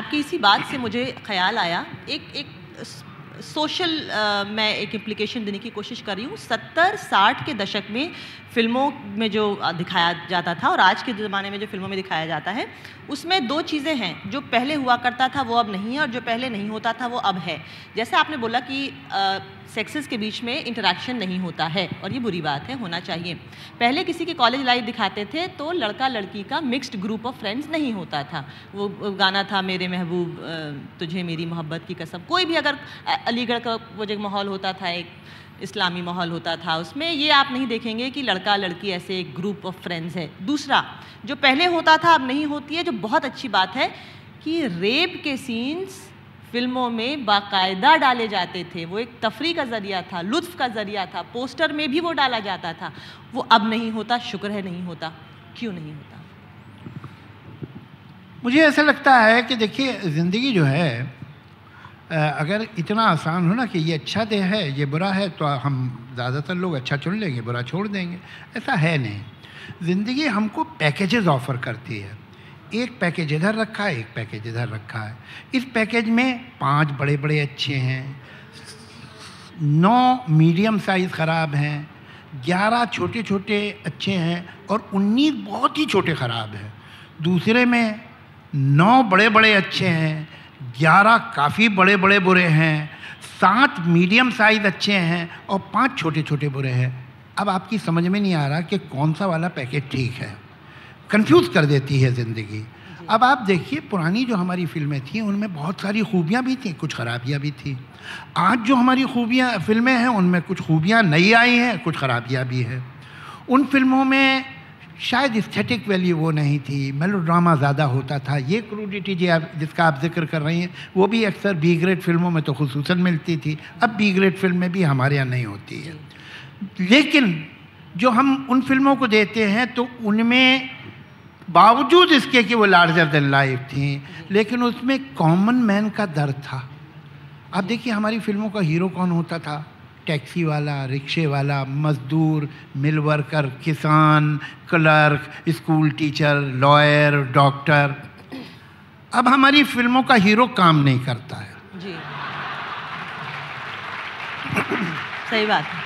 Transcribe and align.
आपकी 0.00 0.18
इसी 0.18 0.38
बात 0.38 0.64
से 0.66 0.78
मुझे 0.78 1.04
ख्याल 1.26 1.58
आया। 1.58 1.84
एक 2.08 2.36
एक 2.36 2.46
सोशल 3.42 3.96
uh, 4.00 4.46
मैं 4.48 4.74
एक 4.76 4.94
इम्प्लीकेशन 4.94 5.44
देने 5.44 5.58
की 5.58 5.70
कोशिश 5.70 6.00
कर 6.00 6.16
रही 6.16 6.24
हूँ। 6.24 6.36
सत्तर 6.38 6.96
साठ 6.98 7.44
के 7.46 7.54
दशक 7.54 7.84
में 7.90 8.12
फ़िल्मों 8.54 8.90
में 9.16 9.30
जो 9.30 9.44
दिखाया 9.74 10.12
जाता 10.30 10.54
था 10.54 10.68
और 10.68 10.80
आज 10.80 11.02
के 11.02 11.12
ज़माने 11.14 11.50
में 11.50 11.58
जो 11.60 11.66
फ़िल्मों 11.66 11.88
में 11.88 11.96
दिखाया 11.96 12.26
जाता 12.26 12.50
है 12.50 12.66
उसमें 13.10 13.46
दो 13.46 13.60
चीज़ें 13.62 13.94
हैं। 13.96 14.30
जो 14.30 14.40
पहले 14.42 14.74
हुआ 14.74 14.96
करता 14.98 15.28
था 15.28 15.42
वो 15.42 15.54
अब 15.56 15.70
नहीं 15.72 15.94
है 15.94 16.00
और 16.00 16.10
जो 16.10 16.20
पहले 16.20 16.48
नहीं 16.48 16.68
होता 16.68 16.92
था 16.92 17.06
वो 17.06 17.18
अब 17.20 17.38
है। 17.38 17.58
जैसे 17.96 18.16
आपने 18.16 18.36
बोला 18.36 18.60
कि 18.60 18.90
सेक्सेस 19.74 20.06
के 20.06 20.16
बीच 20.18 20.42
में 20.44 20.54
इंटरेक्शन 20.54 21.16
नहीं 21.16 21.38
होता 21.38 21.66
है 21.66 21.88
और 22.04 22.12
ये 22.12 22.18
बुरी 22.20 22.40
बात 22.42 22.68
है 22.68 22.78
होना 22.80 23.00
चाहिए। 23.00 23.34
पहले 23.80 24.04
किसी 24.04 24.24
की 24.26 24.34
कॉलेज 24.34 24.64
लाइफ 24.66 24.84
दिखाते 24.84 25.24
थे 25.34 25.46
तो 25.58 25.70
लड़का 25.72 26.08
लड़की 26.08 26.42
का 26.42 26.60
मिक्स्ड 26.62 26.96
ग्रुप 27.00 27.26
ऑफ़ 27.26 27.36
फ्रेंड्स 27.40 27.68
नहीं 27.70 27.92
होता 27.92 28.22
था। 28.24 28.44
वो 28.74 28.88
गाना 29.18 29.42
था 29.44 29.62
मेरे 29.62 29.88
महबूब 29.88 30.36
तुझे 31.00 31.22
मेरी 31.22 31.46
मोहब्बत 31.46 31.84
की 31.88 31.94
कसम। 31.94 32.22
कोई 32.28 32.44
भी 32.44 32.54
अगर 32.56 32.78
अलीगढ़ 33.30 33.58
का 33.58 33.74
वो 33.96 34.04
जो 34.04 34.18
माहौल 34.18 34.48
होता 34.48 34.72
था, 34.72 34.88
एक 34.90 35.08
इस्लामी 35.62 36.02
माहौल 36.02 36.30
होता 36.30 36.56
था, 36.56 36.76
उसमें 36.76 37.10
ये 37.10 37.30
आप 37.32 37.48
नहीं 37.52 37.66
देखेंगे 37.66 38.10
कि 38.10 38.22
लड़का 38.22 38.56
लड़की 38.56 38.90
ऐसे 38.90 39.18
एक 39.18 39.34
ग्रुप 39.34 39.66
ऑफ़ 39.66 39.80
फ्रेंड्स 39.82 40.16
है। 40.16 40.30
दूसरा, 40.42 40.84
जो 41.24 41.36
पहले 41.38 41.64
होता 41.68 41.96
था, 41.96 42.14
अब 42.14 42.26
नहीं 42.26 42.44
होती 42.46 42.74
है, 42.74 42.84
जो 42.84 42.92
बहुत 43.00 43.24
अच्छी 43.24 43.48
बात 43.50 43.76
है 43.76 43.88
कि 44.44 44.60
रेप 44.66 45.20
के 45.24 45.36
सीन्स 45.38 46.06
फ़िल्मों 46.52 46.88
में 46.90 47.24
बाकायदा 47.24 47.94
डाले 47.96 48.26
जाते 48.28 48.64
थे। 48.74 48.84
वो 48.84 48.98
एक 48.98 49.10
तफरी 49.22 49.52
का 49.54 49.64
ज़रिया 49.64 50.00
था, 50.02 50.20
लुत्फ 50.22 50.56
का 50.58 50.68
ज़रिया 50.68 51.04
था, 51.06 51.22
पोस्टर 51.34 51.72
में 51.72 51.90
भी 51.90 52.00
वो 52.00 52.12
डाला 52.12 52.38
जाता 52.40 52.72
था। 52.72 52.92
वो 53.34 53.46
अब 53.52 53.68
नहीं 53.70 53.90
होता, 53.90 54.18
शुक्र 54.30 54.50
है 54.50 54.62
नहीं 54.62 54.82
होता, 54.82 55.12
क्यों 55.56 55.72
नहीं 55.72 55.92
होता? 55.92 56.16
मुझे 58.44 58.60
ऐसा 58.60 58.82
लगता 58.82 59.16
है 59.18 59.42
कि 59.42 59.56
देखिए, 59.56 59.92
ज़िंदगी 60.00 60.52
जो 60.52 60.64
है 60.64 60.90
अगर 62.10 62.66
इतना 62.78 63.02
आसान 63.04 63.48
हो 63.48 63.54
ना 63.54 63.64
कि 63.66 63.78
ये 63.78 63.94
अच्छा 63.94 64.24
दे 64.24 64.36
है, 64.36 64.78
ये 64.78 64.86
बुरा 64.86 65.10
है 65.12 65.28
तो 65.30 65.44
हम 65.44 65.74
ज़्यादातर 66.14 66.54
लोग 66.54 66.74
अच्छा 66.74 66.96
चुन 66.96 67.18
लेंगे, 67.18 67.40
बुरा 67.40 67.62
छोड़ 67.62 67.86
देंगे। 67.88 68.18
ऐसा 68.56 68.74
है 68.74 68.96
नहीं। 68.98 69.20
ज़िंदगी 69.82 70.26
हमको 70.28 70.64
पैकेजेस 70.64 71.26
ऑफ़र 71.28 71.56
करती 71.58 71.98
है। 71.98 72.18
एक 72.74 72.98
पैकेज 73.00 73.32
इधर 73.32 73.54
रखा 73.54 73.84
है 73.84 73.98
एक 73.98 74.06
पैकेज 74.14 74.46
इधर 74.46 74.68
रखा 74.68 74.98
है। 74.98 75.16
इस 75.54 75.64
पैकेज 75.74 76.08
में 76.08 76.38
पाँच 76.60 76.90
बड़े 76.98 77.16
बड़े 77.16 77.38
अच्छे 77.40 77.74
हैं, 77.76 78.20
नौ 79.62 80.24
मीडियम 80.30 80.78
साइज़ 80.80 81.10
ख़राब 81.12 81.54
हैं, 81.54 81.88
ग्यारह 82.44 82.84
छोटे 82.86 83.22
छोटे 83.22 83.58
अच्छे 83.86 84.12
हैं 84.12 84.66
और 84.70 84.90
उन्नीस 84.94 85.34
बहुत 85.46 85.78
ही 85.78 85.86
छोटे 85.86 86.14
ख़राब 86.14 86.54
हैं। 86.54 86.72
दूसरे 87.22 87.64
में 87.64 88.00
नौ 88.54 89.02
बड़े 89.04 89.28
बड़े 89.28 89.52
अच्छे 89.54 89.88
हैं 89.88 90.28
ग्यारह 90.62 91.18
काफ़ी 91.18 91.68
बड़े 91.68 91.96
बड़े 91.96 92.18
बुरे 92.18 92.44
हैं, 92.44 92.90
सात 93.40 93.80
मीडियम 93.86 94.30
साइज़ 94.30 94.62
अच्छे 94.62 94.92
हैं 94.92 95.30
और 95.48 95.58
पाँच 95.74 95.98
छोटे 95.98 96.22
छोटे 96.22 96.48
बुरे 96.48 96.70
हैं। 96.70 97.08
अब 97.38 97.48
आपकी 97.48 97.78
समझ 97.78 98.06
में 98.06 98.20
नहीं 98.20 98.34
आ 98.34 98.46
रहा 98.46 98.60
कि 98.60 98.78
कौन 98.78 99.12
सा 99.12 99.26
वाला 99.26 99.48
पैकेज 99.48 99.90
ठीक 99.90 100.12
है। 100.12 100.36
कंफ्यूज 101.10 101.48
कर 101.48 101.64
देती 101.64 102.00
है 102.00 102.12
ज़िंदगी। 102.12 102.66
अब 103.10 103.24
आप 103.24 103.38
देखिए, 103.38 103.80
पुरानी 103.80 104.24
जो 104.24 104.36
हमारी 104.36 104.66
फ़िल्में 104.66 105.00
थी, 105.00 105.20
उनमें 105.20 105.54
बहुत 105.54 105.80
सारी 105.80 106.02
खूबियाँ 106.02 106.44
भी 106.44 106.56
थी, 106.56 106.72
कुछ 106.72 106.94
खराबियाँ 106.94 107.40
भी 107.40 107.50
थी। 107.50 107.76
आज 108.36 108.58
जो 108.58 108.74
हमारी 108.74 109.04
खूबियाँ 109.04 109.58
फ़िल्में 109.58 109.92
हैं, 109.92 110.08
उनमें 110.08 110.42
कुछ 110.42 110.60
खूबियाँ 110.60 111.02
नई 111.02 111.32
आई 111.32 111.56
हैं, 111.56 111.78
कुछ 111.78 111.96
खराबियाँ 111.96 112.44
भी 112.44 112.62
हैं। 112.62 112.84
उन 113.48 113.64
फ़िल्मों 113.64 114.04
में 114.04 114.44
शायद 115.00 115.40
स्थेटिक 115.40 115.88
वैल्यू 115.88 116.16
वो 116.16 116.30
नहीं 116.30 116.58
थी 116.60 116.80
मेलोड्रामा 116.92 117.54
ज़्यादा 117.56 117.84
होता 117.86 118.18
था। 118.18 118.36
ये 118.36 118.60
क्रूडिटी 118.62 119.14
जी 119.14 119.26
आप, 119.26 119.50
जिसका 119.58 119.84
आप 119.84 120.00
ज़िक्र 120.02 120.24
कर 120.26 120.42
रही 120.42 120.60
हैं, 120.60 120.70
वो 120.96 121.06
भी 121.06 121.22
अक्सर 121.24 121.54
बी 121.56 121.76
ग्रेड 121.76 122.00
फ़िल्मों 122.00 122.30
में 122.30 122.42
तो 122.42 122.52
खसूस 122.52 122.90
मिलती 122.90 123.36
थी। 123.36 123.56
अब 123.82 123.90
बी 123.90 124.12
ग्रेड 124.12 124.36
फ़िल्में 124.36 124.70
भी 124.72 124.82
हमारे 124.82 125.16
यहाँ 125.16 125.26
नहीं 125.26 125.46
होती 125.46 125.80
है। 125.80 125.94
लेकिन 126.80 127.34
जो 127.96 128.10
हम 128.10 128.46
उन 128.50 128.60
फ़िल्मों 128.62 128.94
को 128.96 129.06
देते 129.08 129.44
हैं 129.44 129.66
तो 129.74 129.88
उनमें 130.04 130.70
बावजूद 131.48 132.12
इसके 132.12 132.42
कि 132.42 132.54
वो 132.54 132.64
लार्जर 132.64 133.06
देन 133.06 133.30
लाइफ 133.30 133.60
थी, 133.68 134.02
लेकिन 134.30 134.62
उसमें 134.62 134.98
कॉमन 135.14 135.54
मैन 135.54 135.88
का 135.90 136.06
दर्द 136.06 136.34
था। 136.44 136.62
अब 137.54 137.64
देखिए, 137.64 137.92
हमारी 137.92 138.18
फ़िल्मों 138.20 138.50
का 138.50 138.60
हीरो 138.60 138.88
कौन 138.88 139.10
होता 139.10 139.38
था? 139.38 139.64
टैक्सी 140.10 140.44
वाला 140.44 140.84
रिक्शे 140.86 141.26
वाला 141.26 141.64
मजदूर 141.80 142.48
मिल 142.76 142.98
वर्कर 143.00 143.46
किसान 143.64 144.36
clerk 144.70 145.50
school 145.56 145.90
teacher 145.98 146.40
lawyer 146.60 147.16
doctor. 147.34 147.94
अब 149.12 149.28
हमारी 149.28 149.62
फ़िल्मों 149.66 150.02
का 150.02 150.14
हीरो 150.24 150.46
काम 150.56 150.82
नहीं 150.84 151.00
करता 151.00 151.36
है। 151.36 151.54
जी। 151.76 151.94
सही 155.30 155.46
बात 155.46 155.64
है। 155.64 155.78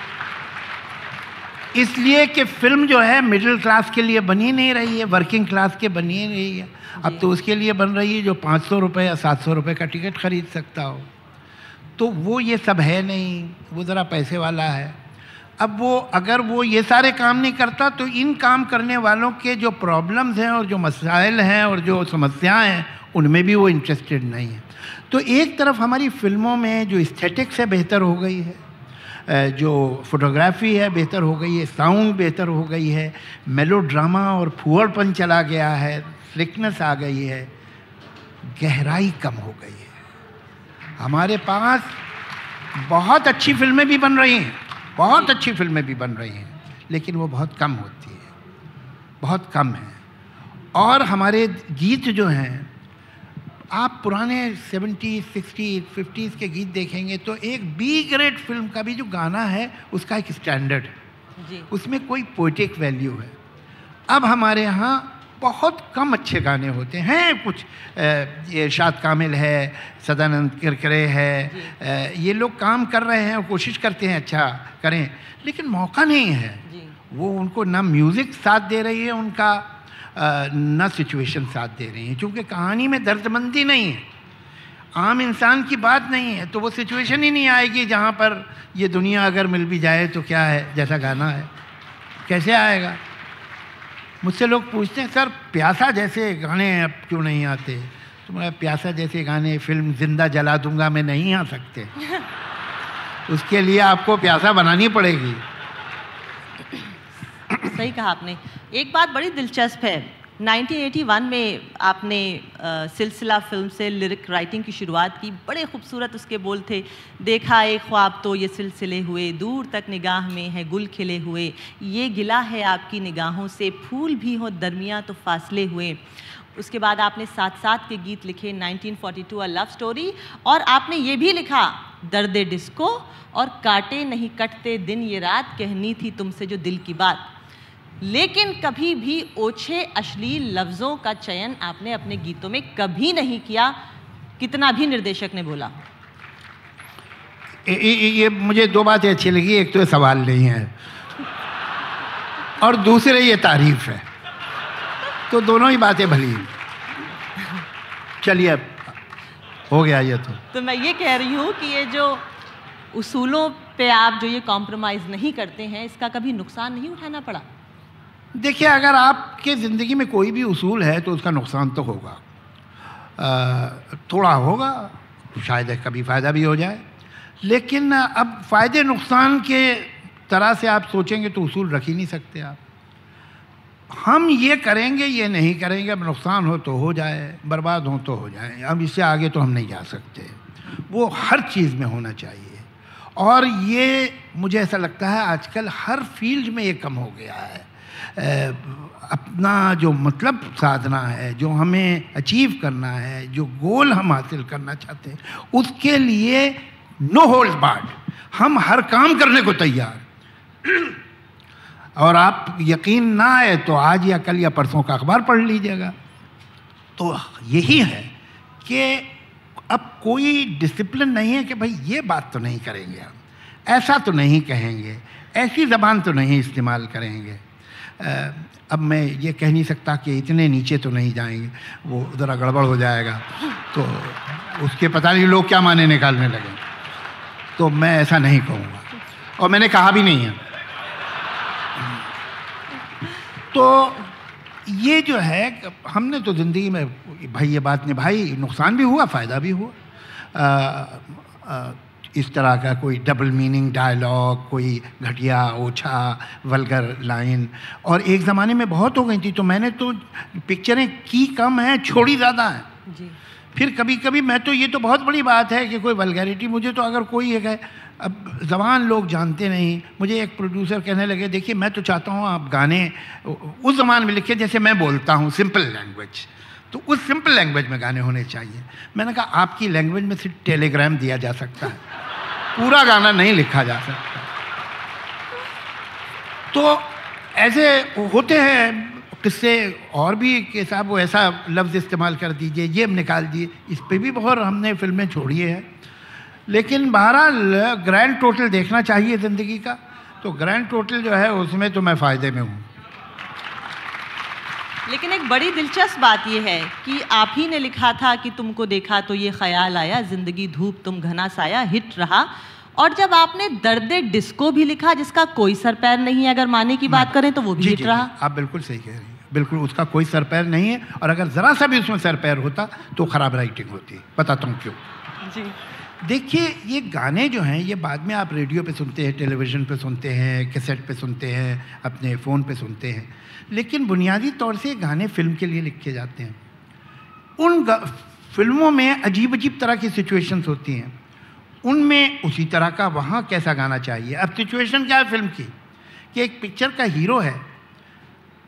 इसलिए 1.76 2.26
कि 2.26 2.44
फ़िल्म 2.44 2.86
जो 2.86 3.00
है 3.00 3.20
मिडिल 3.22 3.58
क्लास 3.60 3.90
के 3.94 4.02
लिए 4.02 4.20
बनी 4.22 4.52
नहीं 4.52 4.74
रही 4.74 4.98
है 4.98 5.04
वर्किंग 5.12 5.46
क्लास 5.46 5.76
के 5.80 5.88
बनी 5.90 6.26
नहीं 6.26 6.28
रही 6.28 6.58
है। 6.58 6.68
अब 7.04 7.18
तो 7.20 7.28
उसके 7.28 7.54
लिए 7.54 7.72
बन 7.72 7.88
रही 7.90 8.16
है 8.16 8.22
जो 8.22 8.34
पाँच 8.42 8.62
सौ 8.62 8.78
रुपये 8.78 9.06
या 9.06 9.14
सात 9.14 9.40
सौ 9.40 9.54
रुपये 9.54 9.74
का 9.74 9.86
टिकट 9.86 10.18
खरीद 10.18 10.46
सकता 10.54 10.82
हो। 10.82 11.00
तो 11.98 12.08
वो 12.08 12.40
ये 12.40 12.56
सब 12.58 12.80
है 12.80 13.02
नहीं, 13.02 13.50
वो 13.72 13.84
ज़रा 13.84 14.02
पैसे 14.02 14.38
वाला 14.38 14.64
है। 14.64 14.94
अब 15.60 15.76
वो, 15.78 15.96
अगर 16.14 16.40
वो 16.40 16.62
ये 16.64 16.82
सारे 16.82 17.12
काम 17.12 17.36
नहीं 17.36 17.52
करता 17.52 17.88
तो 17.90 18.06
इन 18.06 18.34
काम 18.34 18.64
करने 18.64 18.96
वालों 18.96 19.30
के 19.32 19.54
जो 19.56 19.70
प्रॉब्लम्स 19.70 20.38
हैं 20.38 20.50
और 20.50 20.66
जो 20.66 20.78
मसाइल 20.78 21.40
हैं 21.40 21.64
और 21.64 21.80
जो 21.80 22.04
समस्याएँ 22.04 22.70
हैं, 22.70 22.86
उनमें 23.16 23.42
भी 23.44 23.54
वो 23.54 23.68
इंटरेस्टेड 23.68 24.24
नहीं 24.24 24.48
है। 24.48 24.62
तो 25.12 25.18
एक 25.18 25.58
तरफ़ 25.58 25.76
हमारी 25.76 26.08
फ़िल्मों 26.08 26.56
में 26.56 26.88
जो 26.88 27.04
स्थेटिक्स 27.04 27.60
है, 27.60 27.66
बेहतर 27.66 28.00
हो 28.00 28.14
गई 28.14 28.40
है। 28.40 28.64
जो 29.52 30.02
फोटोग्राफी 30.06 30.74
है, 30.76 30.88
बेहतर 30.90 31.22
हो 31.22 31.34
गई 31.36 31.56
है। 31.56 31.66
साउंड 31.66 32.14
बेहतर 32.14 32.48
हो 32.48 32.62
गई 32.62 32.88
है। 32.88 33.14
मेलो 33.48 33.78
ड्रामा 33.80 34.32
और 34.32 34.48
फुअरपन 34.48 35.12
चला 35.12 35.42
गया 35.42 35.68
है। 35.68 36.00
स्लिकनेस 36.32 36.82
आ 36.82 36.94
गई 36.94 37.24
है। 37.24 37.48
गहराई 38.62 39.12
कम 39.22 39.34
हो 39.34 39.54
गई 39.62 39.78
है। 39.80 39.83
हमारे 40.98 41.36
पास 41.46 41.82
बहुत 42.88 43.28
अच्छी 43.28 43.54
फ़िल्में 43.54 43.86
भी 43.88 43.98
बन 43.98 44.18
रही 44.18 44.36
हैं 44.36 44.52
बहुत 44.96 45.30
अच्छी 45.30 45.52
फ़िल्में 45.52 45.84
भी 45.86 45.94
बन 45.94 46.10
रही 46.10 46.30
हैं 46.30 46.62
लेकिन 46.90 47.16
वो 47.16 47.28
बहुत 47.28 47.56
कम 47.58 47.72
होती 47.72 48.10
है 48.10 48.32
बहुत 49.22 49.50
कम 49.52 49.72
है। 49.74 49.92
और 50.76 51.02
हमारे 51.02 51.46
गीत 51.72 52.08
जो 52.10 52.26
हैं 52.26 52.70
आप 53.72 54.00
पुराने 54.04 54.54
सेवेंटी 54.70 55.20
सिक्सटी 55.34 55.80
फिफ्टीज़ 55.94 56.36
के 56.36 56.48
गीत 56.48 56.68
देखेंगे 56.68 57.16
तो 57.18 57.34
एक 57.36 57.64
बी 57.76 58.02
ग्रेड 58.04 58.38
फ़िल्म 58.38 58.68
का 58.68 58.82
भी 58.82 58.94
जो 58.94 59.04
गाना 59.12 59.42
है 59.46 59.70
उसका 59.92 60.16
एक 60.16 60.32
स्टैंडर्ड 60.32 60.84
है। 60.84 61.60
उसमें 61.72 62.06
कोई 62.06 62.22
पोइटिक 62.36 62.78
वैल्यू 62.78 63.12
है। 63.12 63.30
अब 64.10 64.24
हमारे 64.24 64.62
यहाँ 64.62 65.13
बहुत 65.40 65.78
कम 65.94 66.12
अच्छे 66.12 66.40
गाने 66.40 66.68
होते 66.68 66.98
हैं। 66.98 67.44
कुछ 67.44 67.64
ये 68.50 68.68
शाद 68.70 69.00
कामिल 69.02 69.34
है 69.34 69.72
सदानंद 70.06 70.50
किरकरे 70.60 71.04
है 71.08 72.14
ये 72.18 72.32
लोग 72.32 72.58
काम 72.58 72.84
कर 72.86 73.02
रहे 73.02 73.22
हैं 73.22 73.36
और 73.36 73.42
कोशिश 73.44 73.76
करते 73.76 74.06
हैं 74.06 74.16
अच्छा 74.16 74.48
करें 74.82 75.10
लेकिन 75.46 75.66
मौका 75.68 76.04
नहीं 76.04 76.32
है। 76.32 76.54
वो 77.12 77.28
उनको 77.30 77.64
ना 77.64 77.82
म्यूज़िक 77.82 78.32
साथ 78.34 78.60
दे 78.68 78.82
रही 78.82 79.04
है 79.04 79.12
उनका 79.12 79.52
ना 80.50 80.88
सिचुएशन 80.88 81.46
साथ 81.46 81.68
दे 81.78 81.86
रही 81.86 82.06
हैं 82.06 82.16
क्योंकि 82.18 82.42
कहानी 82.44 82.88
में 82.88 83.02
दर्दमंदी 83.04 83.64
नहीं 83.64 83.92
है। 83.92 84.02
आम 84.96 85.20
इंसान 85.20 85.62
की 85.62 85.76
बात 85.78 86.08
नहीं 86.10 86.32
है 86.34 86.46
तो 86.46 86.60
वो 86.60 86.70
सिचुएशन 86.70 87.22
ही 87.22 87.30
नहीं 87.30 87.48
आएगी 87.48 87.86
जहाँ 87.86 88.12
पर 88.12 88.44
ये 88.76 88.88
दुनिया 88.88 89.26
अगर 89.26 89.46
मिल 89.46 89.64
भी 89.64 89.78
जाए 89.78 90.06
तो 90.08 90.22
क्या 90.22 90.42
है 90.42 90.74
जैसा 90.74 90.98
गाना 90.98 91.28
है 91.28 91.44
कैसे 92.28 92.52
आएगा? 92.52 92.94
मुझसे 94.24 94.46
लोग 94.46 94.72
पूछते 94.72 95.00
हैं 95.00 95.08
सर 95.08 95.28
प्यासा 95.28 95.90
जैसे 95.90 96.34
गाने 96.34 96.82
अब 96.82 96.90
क्यों 96.90 97.22
नहीं 97.22 97.46
आते? 97.46 97.76
तो 98.28 98.34
मैं 98.34 98.52
प्यासा 98.52 98.90
जैसे 98.90 99.24
गाने 99.24 99.58
फ़िल्म 99.58 99.94
ज़िंदा 99.94 100.28
जला 100.28 100.56
दूँगा 100.56 100.90
मैं 100.90 101.02
नहीं 101.02 101.34
आ 101.34 101.44
सकते। 101.44 101.86
उसके 103.30 103.60
लिए 103.60 103.78
आपको 103.78 104.16
प्यासा 104.16 104.52
बनानी 104.52 104.88
पड़ेगी। 104.88 105.34
सही 107.76 107.90
कहा 107.92 108.10
आपने। 108.10 108.36
एक 108.74 108.92
बात 108.92 109.08
बड़ी 109.08 109.30
दिलचस्प 109.30 109.84
है। 109.84 110.23
1981 110.40 111.20
में 111.22 111.60
आपने 111.80 112.40
सिलसिला 112.90 113.38
फ़िल्म 113.40 113.68
से 113.68 113.88
लिरिक 113.90 114.30
राइटिंग 114.30 114.64
की 114.64 114.72
शुरुआत 114.72 115.18
की। 115.20 115.30
बड़े 115.48 115.64
खूबसूरत 115.64 116.14
उसके 116.14 116.38
बोल 116.38 116.62
थे, 116.70 116.82
देखा 117.22 117.62
एक 117.62 117.82
ख्वाब 117.82 118.20
तो 118.24 118.34
ये 118.34 118.48
सिलसिले 118.48 118.98
हुए, 119.00 119.30
दूर 119.32 119.66
तक 119.72 119.84
निगाह 119.88 120.28
में 120.28 120.48
है 120.48 120.68
गुल 120.68 120.86
खिले 120.86 121.18
हुए। 121.18 121.52
ये 121.82 122.08
गिला 122.10 122.38
है 122.40 122.62
आपकी 122.64 123.00
निगाहों 123.00 123.46
से, 123.48 123.70
फूल 123.70 124.14
भी 124.16 124.34
हो 124.34 124.50
दरमिया 124.50 125.00
तो 125.00 125.14
फासले 125.14 125.64
हुए। 125.66 125.96
उसके 126.58 126.78
बाद 126.78 127.00
आपने 127.00 127.26
साथ 127.26 127.50
साथ 127.62 127.88
के 127.88 127.96
गीत 127.98 128.26
लिखे 128.26 128.52
1942 128.52 129.38
अ 129.38 129.46
लव 129.46 129.66
स्टोरी, 129.72 130.12
और 130.46 130.60
आपने 130.60 130.96
ये 130.96 131.16
भी 131.16 131.32
लिखा 131.32 131.62
दर्द 132.12 132.36
डिस्को 132.48 132.88
और 133.34 133.48
काटे 133.64 134.04
नहीं 134.04 134.28
कटते 134.30 134.76
दिन 134.80 135.02
ये 135.02 135.18
रात, 135.20 135.54
कहनी 135.58 135.94
थी 135.94 136.10
तुमसे 136.10 136.46
जो 136.46 136.56
दिल 136.58 136.78
की 136.78 136.94
बात। 136.94 137.30
लेकिन 138.02 138.52
कभी 138.60 138.94
भी 138.94 139.24
ओछे 139.38 139.82
अश्लील 139.96 140.58
लफ्ज़ों 140.58 140.96
का 140.96 141.12
चयन 141.14 141.56
आपने 141.62 141.92
अपने 141.92 142.16
गीतों 142.16 142.48
में 142.48 142.62
कभी 142.74 143.12
नहीं 143.12 143.40
किया 143.40 143.68
कितना 144.40 144.70
भी 144.72 144.86
निर्देशक 144.86 145.30
ने 145.34 145.42
बोला। 145.42 145.70
ये, 147.68 147.74
ये, 147.74 148.28
मुझे 148.28 148.66
दो 148.66 148.82
बातें 148.84 149.10
अच्छी 149.10 149.30
लगी 149.30 149.54
एक 149.54 149.72
तो 149.72 149.78
ये 149.78 149.86
सवाल 149.86 150.18
नहीं 150.18 150.44
है 150.44 150.74
और 152.62 152.76
दूसरे 152.84 153.20
ये 153.20 153.36
तारीफ़ 153.38 153.90
है। 153.90 154.02
तो 155.30 155.40
दोनों 155.40 155.70
ही 155.70 155.76
बातें 155.76 156.08
भली 156.10 156.34
चलिए 158.24 158.48
अब 158.48 158.60
हो 159.72 159.82
गया 159.82 160.00
ये 160.00 160.16
तो। 160.18 160.32
तो 160.54 160.62
मैं 160.62 160.74
ये 160.74 160.92
कह 160.92 161.16
रही 161.16 161.34
हूँ 161.34 161.52
कि 161.52 161.66
ये 161.66 161.84
जो 161.86 162.18
उसूलों 162.96 163.48
पे 163.78 163.88
आप 163.90 164.20
जो 164.20 164.28
ये 164.28 164.40
कॉम्प्रोमाइज़ 164.42 165.08
नहीं 165.10 165.32
करते 165.32 165.66
हैं 165.66 165.84
इसका 165.84 166.08
कभी 166.08 166.32
नुकसान 166.32 166.72
नहीं 166.72 166.88
उठाना 166.88 167.20
पड़ा? 167.20 167.40
देखिए 168.34 168.68
अगर 168.68 168.94
आपके 168.94 169.54
ज़िंदगी 169.54 169.94
में 169.94 170.06
कोई 170.06 170.30
भी 170.30 170.42
उसूल 170.42 170.82
है 170.82 171.00
तो 171.00 171.12
उसका 171.12 171.30
नुकसान 171.30 171.70
तो 171.70 171.82
होगा। 171.82 172.16
आ, 173.20 173.68
थोड़ा 174.12 174.32
होगा 174.32 174.90
शायद 175.46 175.70
कभी 175.84 176.02
फ़ायदा 176.02 176.32
भी 176.32 176.42
हो 176.42 176.54
जाए। 176.56 176.80
लेकिन 177.44 177.92
अब 177.92 178.40
फ़ायदे 178.50 178.82
नुकसान 178.82 179.40
के 179.40 179.74
तरह 180.30 180.54
से 180.54 180.66
आप 180.66 180.88
सोचेंगे 180.92 181.28
तो 181.28 181.42
उसूल 181.42 181.70
रख 181.70 181.84
ही 181.84 181.94
नहीं 181.94 182.06
सकते 182.06 182.40
आप। 182.40 182.56
हम 184.04 184.28
ये 184.30 184.56
करेंगे 184.56 185.06
ये 185.06 185.28
नहीं 185.28 185.54
करेंगे 185.60 185.90
अब 185.90 186.02
नुकसान 186.04 186.46
हो 186.46 186.56
तो 186.58 186.76
हो 186.76 186.92
जाए 186.92 187.38
बर्बाद 187.46 187.86
हो 187.86 187.98
तो 187.98 188.14
हो 188.14 188.30
जाए। 188.30 188.62
अब 188.62 188.82
इससे 188.82 189.02
आगे 189.02 189.28
तो 189.28 189.40
हम 189.40 189.50
नहीं 189.50 189.68
जा 189.68 189.82
सकते। 189.82 190.26
वो 190.90 191.06
हर 191.14 191.40
चीज़ 191.50 191.76
में 191.76 191.86
होना 191.86 192.12
चाहिए। 192.12 192.58
और 193.16 193.46
ये 193.46 194.12
मुझे 194.36 194.58
ऐसा 194.60 194.76
लगता 194.76 195.08
है 195.08 195.20
आजकल 195.22 195.68
हर 195.72 196.02
फ़ील्ड 196.16 196.48
में 196.54 196.62
ये 196.64 196.72
कम 196.74 196.94
हो 196.94 197.12
गया 197.18 197.34
है। 197.34 197.73
अपना 198.16 199.74
जो 199.74 199.92
मतलब 199.92 200.40
साधना 200.56 201.00
है, 201.00 201.32
जो 201.34 201.50
हमें 201.50 202.14
अचीव 202.16 202.58
करना 202.62 202.90
है, 202.90 203.26
जो 203.32 203.44
गोल 203.44 203.92
हम 203.92 204.12
हासिल 204.12 204.44
करना 204.44 204.74
चाहते 204.76 205.10
हैं, 205.10 205.18
उसके 205.54 205.96
लिए 205.98 206.48
नो 207.02 207.26
होल्ड 207.26 207.54
बार्ड 207.60 207.88
हम 208.38 208.58
हर 208.58 208.82
काम 208.88 209.18
करने 209.18 209.42
को 209.42 209.52
तैयार। 209.54 210.02
और 211.96 212.16
आप 212.16 212.56
यकीन 212.60 213.04
ना 213.14 213.24
आए 213.36 213.56
तो 213.56 213.74
आज 213.74 214.06
या 214.08 214.18
कल 214.18 214.36
या 214.36 214.50
परसों 214.50 214.82
का 214.82 214.94
अखबार 214.94 215.22
पढ़ 215.22 215.40
लीजिएगा। 215.40 215.92
तो 216.98 217.16
यही 217.46 217.78
है 217.80 218.02
कि 218.66 218.80
अब 219.70 219.80
कोई 220.02 220.44
डिसिप्लिन 220.60 221.08
नहीं 221.08 221.32
है 221.32 221.44
कि 221.44 221.54
भाई 221.54 221.76
ये 221.84 222.00
बात 222.02 222.30
तो 222.32 222.38
नहीं 222.38 222.58
करेंगे 222.60 223.00
हम, 223.00 223.12
ऐसा 223.68 223.98
तो 223.98 224.12
नहीं 224.12 224.40
कहेंगे, 224.40 224.96
ऐसी 225.36 225.66
ज़बान 225.66 226.00
तो 226.00 226.12
नहीं 226.12 226.38
इस्तेमाल 226.38 226.86
करेंगे। 226.86 227.38
अब 228.00 228.78
मैं 228.78 229.02
ये 229.02 229.32
कह 229.32 229.52
नहीं 229.52 229.64
सकता 229.64 229.96
कि 229.96 230.18
इतने 230.18 230.48
नीचे 230.48 230.78
तो 230.78 230.90
नहीं 230.90 231.12
जाएँगे 231.12 231.50
वो 231.86 232.12
ज़रा 232.16 232.36
गड़बड़ 232.36 232.64
हो 232.64 232.76
जाएगा। 232.76 233.20
तो 233.74 233.82
उसके 234.64 234.88
पता 234.88 235.12
नहीं 235.12 235.26
लोग 235.26 235.48
क्या 235.48 235.60
माने 235.60 235.86
निकालने 235.86 236.28
लगे। 236.28 236.54
तो 237.58 237.68
मैं 237.68 237.98
ऐसा 237.98 238.18
नहीं 238.18 238.40
कहूँगा। 238.40 238.80
और 239.40 239.48
मैंने 239.48 239.68
कहा 239.68 239.90
भी 239.90 240.02
नहीं 240.02 240.24
है। 240.24 240.34
तो 243.54 243.96
ये 244.68 245.00
जो 245.02 245.18
है 245.18 245.72
हमने 245.88 246.20
तो 246.20 246.34
ज़िंदगी 246.34 246.70
में 246.70 246.86
भाई 247.32 247.48
ये 247.48 247.60
बात 247.60 247.86
निभाई 247.86 248.36
नुकसान 248.38 248.76
भी 248.76 248.82
हुआ 248.82 249.04
फ़ायदा 249.04 249.38
भी 249.38 249.50
हुआ। 249.50 249.70
आ, 250.36 250.46
आ, 251.46 251.72
इस 252.16 252.32
तरह 252.34 252.56
का 252.56 252.72
कोई 252.74 252.98
डबल 253.06 253.30
मीनिंग 253.32 253.72
डायलॉग 253.72 254.48
कोई 254.50 254.80
घटिया 255.02 255.46
ओछा 255.58 255.98
वलगर 256.46 256.96
लाइन 257.02 257.48
और 257.84 258.02
एक 258.02 258.22
ज़माने 258.22 258.54
में 258.54 258.68
बहुत 258.70 258.98
हो 258.98 259.04
गई 259.04 259.18
थी 259.18 259.32
तो 259.32 259.42
मैंने 259.42 259.70
तो 259.72 259.92
पिक्चरें 260.48 260.88
की 261.02 261.26
कम 261.36 261.60
हैं 261.60 261.76
छोड़ी 261.82 262.16
ज़्यादा 262.16 262.48
हैं। 262.48 262.64
जी। 262.88 263.10
फिर 263.56 263.70
कभी 263.70 263.96
कभी 263.96 264.20
मैं 264.22 264.38
तो 264.40 264.52
ये 264.52 264.68
तो 264.68 264.78
बहुत 264.80 265.00
बड़ी 265.02 265.22
बात 265.22 265.52
है 265.52 265.66
कि 265.68 265.78
कोई 265.80 265.94
वलगैरिटी 265.94 266.46
मुझे 266.48 266.72
तो 266.72 266.82
अगर 266.82 267.02
कोई 267.10 267.34
एक 267.36 267.44
है 267.46 267.58
अब 268.00 268.38
जबान 268.44 268.82
लोग 268.82 269.06
जानते 269.08 269.48
नहीं 269.48 269.80
मुझे 270.00 270.20
एक 270.22 270.36
प्रोड्यूसर 270.36 270.80
कहने 270.80 271.06
लगे 271.06 271.28
देखिए 271.28 271.54
मैं 271.54 271.70
तो 271.70 271.82
चाहता 271.82 272.12
हूँ 272.12 272.26
आप 272.28 272.48
गाने 272.52 272.80
उस 273.26 273.76
जबान 273.76 274.04
में 274.04 274.12
लिखे 274.14 274.34
जैसे 274.34 274.58
मैं 274.58 274.78
बोलता 274.78 275.14
हूँ 275.14 275.30
सिंपल 275.32 275.60
लैंग्वेज 275.72 276.26
तो 276.72 276.80
उस 276.88 277.06
सिंपल 277.06 277.32
लैंग्वेज 277.32 277.68
में 277.68 277.80
गाने 277.80 278.00
होने 278.00 278.22
चाहिए। 278.24 278.62
मैंने 278.96 279.12
कहा 279.12 279.24
आपकी 279.42 279.68
लैंग्वेज 279.68 280.04
में 280.04 280.14
सिर्फ़ 280.16 280.36
टेलीग्राम 280.44 280.96
दिया 280.98 281.16
जा 281.16 281.32
सकता 281.32 281.66
है। 281.66 282.02
पूरा 282.56 282.82
गाना 282.84 283.12
नहीं 283.12 283.32
लिखा 283.32 283.62
जा 283.64 283.78
सकता। 283.80 284.22
तो 286.54 286.80
ऐसे 287.36 287.68
होते 288.12 288.38
हैं, 288.40 288.92
किससे 289.22 289.52
और 289.94 290.14
भी 290.14 290.40
कि 290.42 290.64
साहब 290.64 290.86
वो 290.88 290.98
ऐसा 290.98 291.20
लफ्ज़ 291.50 291.76
इस्तेमाल 291.76 292.16
कर 292.16 292.32
दीजिए 292.32 292.66
ये 292.66 292.84
हम 292.84 292.90
निकाल 292.92 293.26
दिए 293.26 293.48
इस 293.70 293.78
पर 293.80 293.98
भी 293.98 294.10
बहुत 294.10 294.38
हमने 294.38 294.74
फ़िल्में 294.74 295.06
छोड़ी 295.08 295.38
है। 295.38 295.62
लेकिन 296.48 296.90
बहरहाल 296.90 297.82
ग्रैंड 297.84 298.18
टोटल 298.20 298.48
देखना 298.48 298.82
चाहिए 298.82 299.16
ज़िंदगी 299.18 299.58
का। 299.58 299.78
तो 300.22 300.32
ग्रैंड 300.32 300.68
टोटल 300.68 301.02
जो 301.02 301.14
है, 301.14 301.32
उसमें 301.32 301.72
तो 301.72 301.80
मैं 301.80 301.94
फ़ायदे 301.96 302.30
में 302.30 302.40
हूँ। 302.42 302.64
लेकिन 304.94 305.12
एक 305.12 305.22
बड़ी 305.28 305.50
दिलचस्प 305.50 305.98
बात 306.00 306.26
यह 306.28 306.42
है 306.42 306.60
कि 306.84 307.00
आप 307.12 307.32
ही 307.36 307.46
ने 307.48 307.58
लिखा 307.58 307.92
था 308.02 308.14
कि 308.16 308.30
तुमको 308.30 308.66
देखा 308.66 309.00
तो 309.00 309.14
ये 309.16 309.30
ख्याल 309.32 309.76
आया 309.76 310.00
ज़िंदगी 310.02 310.46
धूप 310.48 310.76
तुम 310.84 311.00
घना 311.02 311.26
साया 311.28 311.60
हिट 311.72 311.98
रहा। 311.98 312.20
और 312.78 312.94
जब 312.94 313.14
आपने 313.14 313.48
दर्द 313.64 313.92
डिस्को 314.12 314.50
भी 314.52 314.64
लिखा 314.64 314.92
जिसका 314.94 315.24
कोई 315.34 315.54
सर 315.54 315.74
पैर 315.82 315.98
नहीं 315.98 316.24
है 316.24 316.30
अगर 316.30 316.46
माने 316.46 316.76
की 316.76 316.88
बात 316.88 317.12
करें 317.12 317.32
तो 317.32 317.42
वो 317.42 317.54
भी 317.54 317.66
हिट 317.66 317.82
रहा। 317.82 318.08
आप 318.22 318.32
बिल्कुल 318.32 318.60
सही 318.62 318.78
कह 318.78 318.90
रही 318.90 318.98
हैं। 318.98 319.18
बिल्कुल 319.34 319.58
उसका 319.60 319.84
कोई 319.90 320.04
सर 320.04 320.24
पैर 320.30 320.44
नहीं 320.46 320.68
है। 320.68 320.80
और 321.02 321.10
अगर 321.10 321.28
ज़रा 321.30 321.52
सा 321.54 321.66
भी 321.66 321.78
उसमें 321.80 321.98
सर 321.98 322.16
पैर 322.22 322.38
होता 322.38 322.68
तो 322.96 323.04
ख़राब 323.06 323.34
राइटिंग 323.36 323.70
होती। 323.70 324.00
बताता 324.18 324.46
हूँ 324.46 324.58
क्यों? 324.62 324.74
जी। 325.34 325.42
देखिए, 326.08 326.56
ये 326.66 326.80
गाने 326.80 327.28
जो 327.28 327.40
हैं, 327.40 327.58
ये 327.58 327.74
बाद 327.74 328.00
में 328.00 328.14
आप 328.14 328.30
रेडियो 328.32 328.62
पे 328.62 328.72
सुनते 328.72 329.06
हैं, 329.06 329.12
टेलीविज़न 329.12 329.64
पे 329.64 329.76
सुनते 329.76 330.08
हैं, 330.08 330.52
कैसेट 330.52 330.86
पे 330.86 330.94
सुनते 330.94 331.26
हैं, 331.26 331.80
अपने 331.84 332.16
फ़ोन 332.16 332.42
पे 332.42 332.54
सुनते 332.54 332.90
हैं। 332.90 333.14
लेकिन 333.52 333.86
बुनियादी 333.86 334.30
तौर 334.30 334.56
से 334.56 334.74
गाने 334.74 335.06
फ़िल्म 335.06 335.34
के 335.34 335.46
लिए 335.46 335.60
लिखे 335.60 335.92
जाते 335.92 336.22
हैं। 336.22 336.36
उन 337.38 337.64
फ़िल्मों 338.36 338.70
में 338.70 339.02
अजीब 339.02 339.34
अजीब 339.34 339.58
तरह 339.60 339.76
की 339.76 339.90
सिचुएशंस 339.90 340.48
होती 340.48 340.72
हैं। 340.72 341.00
उनमें 341.64 342.22
उसी 342.22 342.44
तरह 342.44 342.70
का 342.70 342.88
वहाँ 342.88 343.22
कैसा 343.22 343.54
गाना 343.54 343.78
चाहिए? 343.78 344.14
अब 344.14 344.32
सिचुएशन 344.32 344.84
क्या 344.84 344.98
है 344.98 345.10
फ़िल्म 345.10 345.26
की? 345.26 345.48
कि 346.14 346.20
एक 346.20 346.40
पिक्चर 346.42 346.70
का 346.70 346.84
हीरो 346.84 347.18
है 347.18 347.53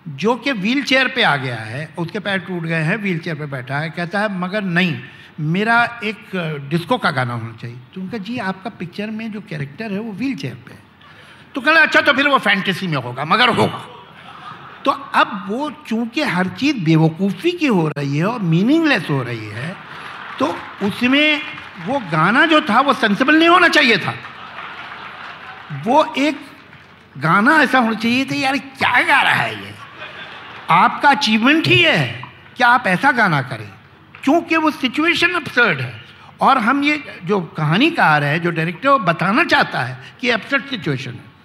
जो 0.09 0.35
कि 0.37 0.53
व्हील 0.53 0.83
चेयर 0.85 1.09
पर 1.09 1.25
आ 1.25 1.37
गया 1.37 1.57
है, 1.57 1.89
उसके 1.99 2.19
पैर 2.19 2.39
टूट 2.39 2.63
गए 2.63 2.83
हैं 2.83 2.97
व्हील 2.97 3.19
चेयर 3.19 3.37
पर 3.37 3.47
बैठा 3.49 3.79
है, 3.79 3.91
कहता 3.91 4.21
है, 4.21 4.39
मगर 4.39 4.63
नहीं, 4.63 4.99
मेरा 5.41 5.83
एक 6.05 6.37
डिस्को 6.71 6.99
का 6.99 7.11
गाना 7.11 7.35
होना 7.35 7.57
चाहिए। 7.57 7.77
तो 7.95 8.01
उनका, 8.01 8.19
जी, 8.19 8.39
आपका 8.41 8.71
पिक्चर 8.71 9.11
में 9.11 9.31
जो 9.33 9.41
कैरेक्टर 9.41 9.93
है 9.93 9.99
वो 9.99 10.13
व्हील 10.13 10.37
चेयर 10.37 10.55
पर 10.57 10.73
है। 10.73 10.79
तो 11.55 11.61
कहना 11.61 11.81
अच्छा 11.81 12.01
तो 12.01 12.13
फिर 12.13 12.29
वो 12.29 12.39
फैंटेसी 12.39 12.87
में 12.87 12.97
होगा, 12.99 13.25
मगर 13.25 13.49
होगा। 13.51 13.85
तो 14.85 14.91
अब 14.91 15.47
वो 15.49 15.71
चूँकि 15.87 16.23
हर 16.25 16.49
चीज़ 16.55 16.85
बेवकूफ़ी 16.85 17.53
की 17.53 17.67
हो 17.67 17.89
रही 17.89 18.19
है 18.19 18.25
और 18.27 18.41
मीनिंगलेस 18.45 19.09
हो 19.11 19.23
रही 19.23 19.47
है 19.49 19.75
तो 20.39 20.47
उसमें 20.83 21.41
वो 21.87 21.99
गाना 22.13 22.45
जो 22.47 22.61
था, 22.61 22.81
वो 22.81 22.93
सेंसिबल 22.95 23.39
नहीं 23.39 23.49
होना 23.49 23.69
चाहिए 23.69 23.97
था। 23.99 24.15
वो 25.85 26.05
एक 26.19 26.41
गाना 27.19 27.57
ऐसा 27.63 27.79
होना 27.79 27.95
चाहिए 27.95 28.25
था, 28.25 28.35
यार, 28.35 28.59
क्या 28.59 29.01
गा 29.03 29.21
रहा 29.23 29.33
है 29.33 29.55
ये? 29.55 29.75
आपका 30.71 31.09
अचीवमेंट 31.11 31.67
ही 31.67 31.83
है। 31.83 32.27
कि 32.57 32.65
आप 32.65 32.87
ऐसा 32.87 33.11
गाना 33.11 33.43
करें? 33.43 33.73
क्योंकि 34.25 34.57
वो 34.57 34.71
सिचुएशन 34.71 35.31
अपसर्ड 35.31 35.81
है। 35.81 36.05
और 36.41 36.59
हम 36.59 36.85
ये 36.85 37.21
जो 37.25 37.41
कहानीकार 37.41 38.25
है, 38.25 38.41
जो 38.41 38.51
डायरेक्टर 38.51 38.89
वो 38.89 38.99
बताना 38.99 39.45
चाहता 39.45 39.81
है 39.81 39.99
कि 40.21 40.31
अपसर्ड 40.31 40.65
सिचुएशन 40.65 41.11
है। 41.11 41.37